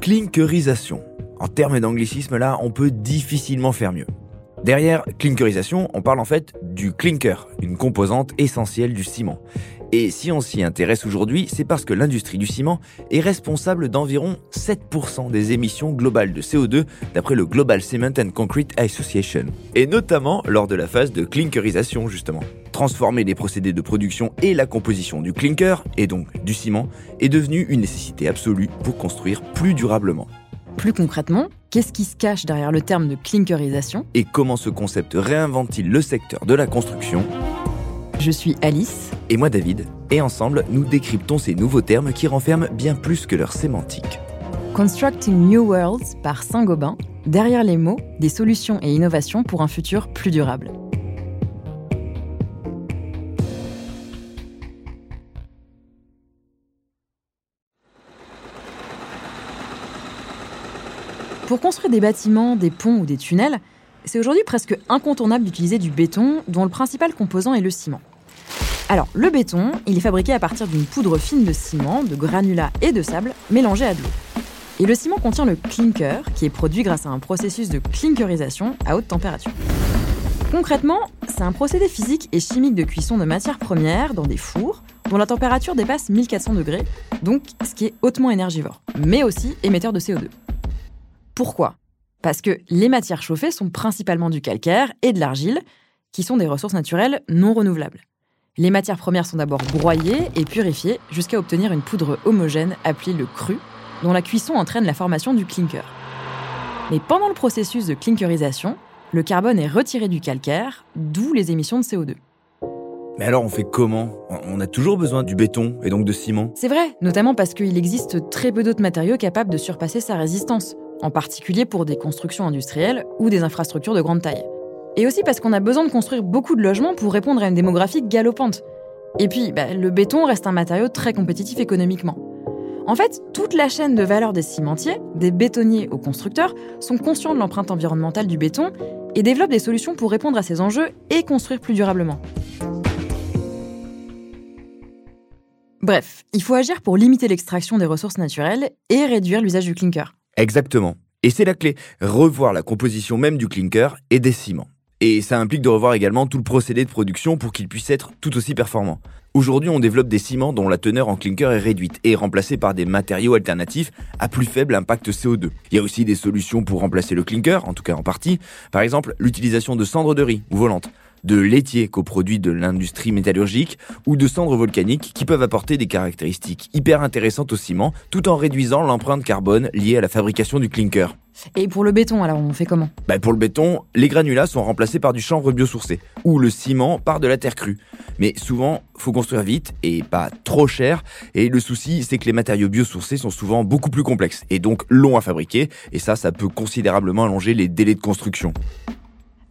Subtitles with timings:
[0.00, 1.02] Clinkerisation.
[1.38, 4.06] En termes d'anglicisme, là, on peut difficilement faire mieux.
[4.64, 9.38] Derrière clinkerisation, on parle en fait du clinker, une composante essentielle du ciment.
[9.92, 12.78] Et si on s'y intéresse aujourd'hui, c'est parce que l'industrie du ciment
[13.10, 18.78] est responsable d'environ 7% des émissions globales de CO2 d'après le Global Cement and Concrete
[18.78, 19.46] Association.
[19.74, 22.42] Et notamment lors de la phase de clinkerisation justement.
[22.80, 26.88] Transformer les procédés de production et la composition du clinker, et donc du ciment,
[27.20, 30.26] est devenu une nécessité absolue pour construire plus durablement.
[30.78, 34.06] Plus concrètement, qu'est-ce qui se cache derrière le terme de clinkerisation?
[34.14, 37.22] Et comment ce concept réinvente-t-il le secteur de la construction?
[38.18, 39.10] Je suis Alice.
[39.28, 39.84] Et moi David.
[40.10, 44.20] Et ensemble, nous décryptons ces nouveaux termes qui renferment bien plus que leur sémantique.
[44.72, 50.10] Constructing New Worlds par Saint-Gobain, derrière les mots, des solutions et innovations pour un futur
[50.14, 50.72] plus durable.
[61.50, 63.58] Pour construire des bâtiments, des ponts ou des tunnels,
[64.04, 68.00] c'est aujourd'hui presque incontournable d'utiliser du béton dont le principal composant est le ciment.
[68.88, 72.70] Alors, le béton, il est fabriqué à partir d'une poudre fine de ciment, de granulats
[72.82, 74.08] et de sable mélangés à de l'eau.
[74.78, 78.76] Et le ciment contient le clinker, qui est produit grâce à un processus de clinkerisation
[78.86, 79.50] à haute température.
[80.52, 84.84] Concrètement, c'est un procédé physique et chimique de cuisson de matières premières dans des fours
[85.10, 86.84] dont la température dépasse 1400 degrés,
[87.24, 90.28] donc ce qui est hautement énergivore, mais aussi émetteur de CO2.
[91.34, 91.76] Pourquoi?
[92.22, 95.60] Parce que les matières chauffées sont principalement du calcaire et de l'argile,
[96.12, 98.00] qui sont des ressources naturelles non renouvelables.
[98.58, 103.26] Les matières premières sont d'abord broyées et purifiées jusqu'à obtenir une poudre homogène appelée le
[103.26, 103.58] cru,
[104.02, 105.84] dont la cuisson entraîne la formation du clinker.
[106.90, 108.76] Mais pendant le processus de clinkerisation,
[109.12, 112.16] le carbone est retiré du calcaire, d'où les émissions de CO2.
[113.18, 114.16] Mais alors on fait comment?
[114.44, 116.52] On a toujours besoin du béton et donc de ciment?
[116.54, 120.74] C'est vrai, notamment parce qu'il existe très peu d'autres matériaux capables de surpasser sa résistance,
[121.02, 124.44] en particulier pour des constructions industrielles ou des infrastructures de grande taille.
[124.96, 127.54] Et aussi parce qu'on a besoin de construire beaucoup de logements pour répondre à une
[127.54, 128.62] démographie galopante.
[129.18, 132.16] Et puis, bah, le béton reste un matériau très compétitif économiquement.
[132.86, 137.34] En fait, toute la chaîne de valeur des cimentiers, des bétonniers aux constructeurs, sont conscients
[137.34, 138.72] de l'empreinte environnementale du béton
[139.14, 142.20] et développent des solutions pour répondre à ces enjeux et construire plus durablement.
[145.82, 150.14] Bref, il faut agir pour limiter l'extraction des ressources naturelles et réduire l'usage du clinker.
[150.40, 150.96] Exactement.
[151.22, 154.68] Et c'est la clé, revoir la composition même du clinker et des ciments.
[155.02, 158.12] Et ça implique de revoir également tout le procédé de production pour qu'il puisse être
[158.22, 159.00] tout aussi performant.
[159.34, 162.72] Aujourd'hui, on développe des ciments dont la teneur en clinker est réduite et remplacée par
[162.72, 165.50] des matériaux alternatifs à plus faible impact CO2.
[165.70, 168.38] Il y a aussi des solutions pour remplacer le clinker, en tout cas en partie.
[168.72, 170.90] Par exemple, l'utilisation de cendres de riz ou volantes
[171.24, 176.70] de laitiers coproduits de l'industrie métallurgique ou de cendres volcaniques qui peuvent apporter des caractéristiques
[176.72, 181.16] hyper intéressantes au ciment tout en réduisant l'empreinte carbone liée à la fabrication du clinker.
[181.56, 182.90] Et pour le béton, alors on fait comment?
[183.08, 186.98] Bah Pour le béton, les granulats sont remplacés par du chanvre biosourcé ou le ciment
[186.98, 187.78] par de la terre crue.
[188.18, 191.02] Mais souvent, faut construire vite et pas trop cher.
[191.34, 194.82] Et le souci, c'est que les matériaux biosourcés sont souvent beaucoup plus complexes et donc
[194.90, 195.70] longs à fabriquer.
[195.92, 198.52] Et ça, ça peut considérablement allonger les délais de construction.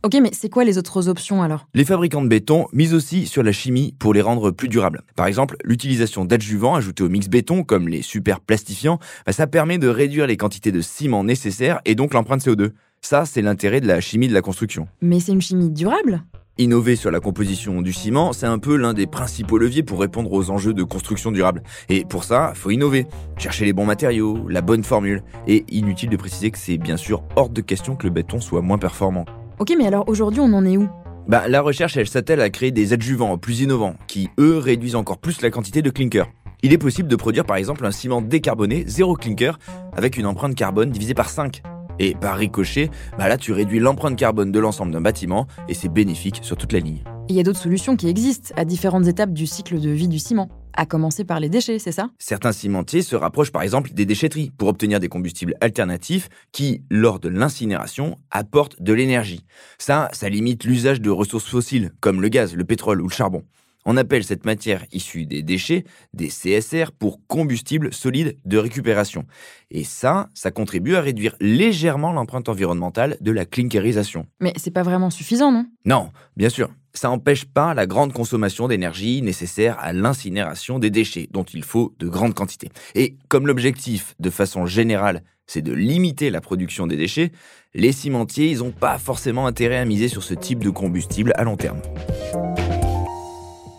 [0.01, 1.67] Ok, mais c'est quoi les autres options alors?
[1.73, 5.01] Les fabricants de béton misent aussi sur la chimie pour les rendre plus durables.
[5.17, 9.77] Par exemple, l'utilisation d'adjuvants ajoutés au mix béton, comme les super plastifiants, bah, ça permet
[9.77, 12.71] de réduire les quantités de ciment nécessaires et donc l'empreinte CO2.
[13.01, 14.87] Ça, c'est l'intérêt de la chimie de la construction.
[15.01, 16.23] Mais c'est une chimie durable?
[16.57, 20.31] Innover sur la composition du ciment, c'est un peu l'un des principaux leviers pour répondre
[20.31, 21.61] aux enjeux de construction durable.
[21.89, 23.05] Et pour ça, faut innover,
[23.37, 25.23] chercher les bons matériaux, la bonne formule.
[25.47, 28.61] Et inutile de préciser que c'est bien sûr hors de question que le béton soit
[28.61, 29.25] moins performant.
[29.59, 30.87] Ok, mais alors aujourd'hui, on en est où?
[31.27, 35.17] Bah, la recherche, elle s'attelle à créer des adjuvants plus innovants, qui, eux, réduisent encore
[35.17, 36.27] plus la quantité de clinker.
[36.63, 39.59] Il est possible de produire par exemple un ciment décarboné, zéro clinker,
[39.91, 41.61] avec une empreinte carbone divisée par 5.
[41.99, 45.89] Et par ricochet, bah là tu réduis l'empreinte carbone de l'ensemble d'un bâtiment et c'est
[45.89, 47.03] bénéfique sur toute la ligne.
[47.27, 50.19] Il y a d'autres solutions qui existent à différentes étapes du cycle de vie du
[50.19, 50.47] ciment.
[50.79, 52.09] À commencer par les déchets, c'est ça?
[52.19, 57.19] Certains cimentiers se rapprochent par exemple des déchetteries pour obtenir des combustibles alternatifs qui, lors
[57.19, 59.43] de l'incinération, apportent de l'énergie.
[59.77, 63.43] Ça, ça limite l'usage de ressources fossiles comme le gaz, le pétrole ou le charbon.
[63.83, 65.83] On appelle cette matière issue des déchets
[66.13, 69.25] des CSR pour combustible solide de récupération.
[69.71, 74.27] Et ça, ça contribue à réduire légèrement l'empreinte environnementale de la clinkerisation.
[74.39, 75.65] Mais c'est pas vraiment suffisant, non?
[75.83, 76.69] Non, bien sûr.
[76.93, 81.93] Ça n'empêche pas la grande consommation d'énergie nécessaire à l'incinération des déchets, dont il faut
[81.99, 82.69] de grandes quantités.
[82.95, 87.31] Et comme l'objectif, de façon générale, c'est de limiter la production des déchets,
[87.73, 91.43] les cimentiers, ils n'ont pas forcément intérêt à miser sur ce type de combustible à
[91.43, 91.81] long terme.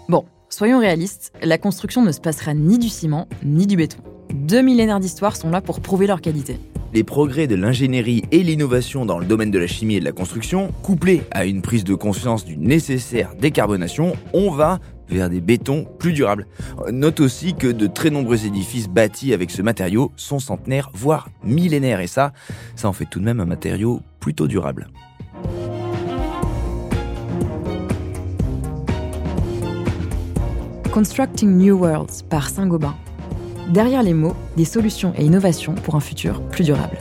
[0.08, 3.98] Bon, soyons réalistes, la construction ne se passera ni du ciment ni du béton.
[4.32, 6.58] Deux millénaires d'histoire sont là pour prouver leur qualité.
[6.92, 10.10] Les progrès de l'ingénierie et l'innovation dans le domaine de la chimie et de la
[10.10, 15.86] construction, couplés à une prise de conscience d'une nécessaire décarbonation, on va vers des bétons
[15.98, 16.48] plus durables.
[16.90, 22.00] Note aussi que de très nombreux édifices bâtis avec ce matériau sont centenaires, voire millénaires,
[22.00, 22.32] et ça,
[22.74, 24.88] ça en fait tout de même un matériau plutôt durable.
[30.90, 32.96] Constructing New Worlds par Saint-Gobain.
[33.70, 36.98] Derrière les mots, des solutions et innovations pour un futur plus durable.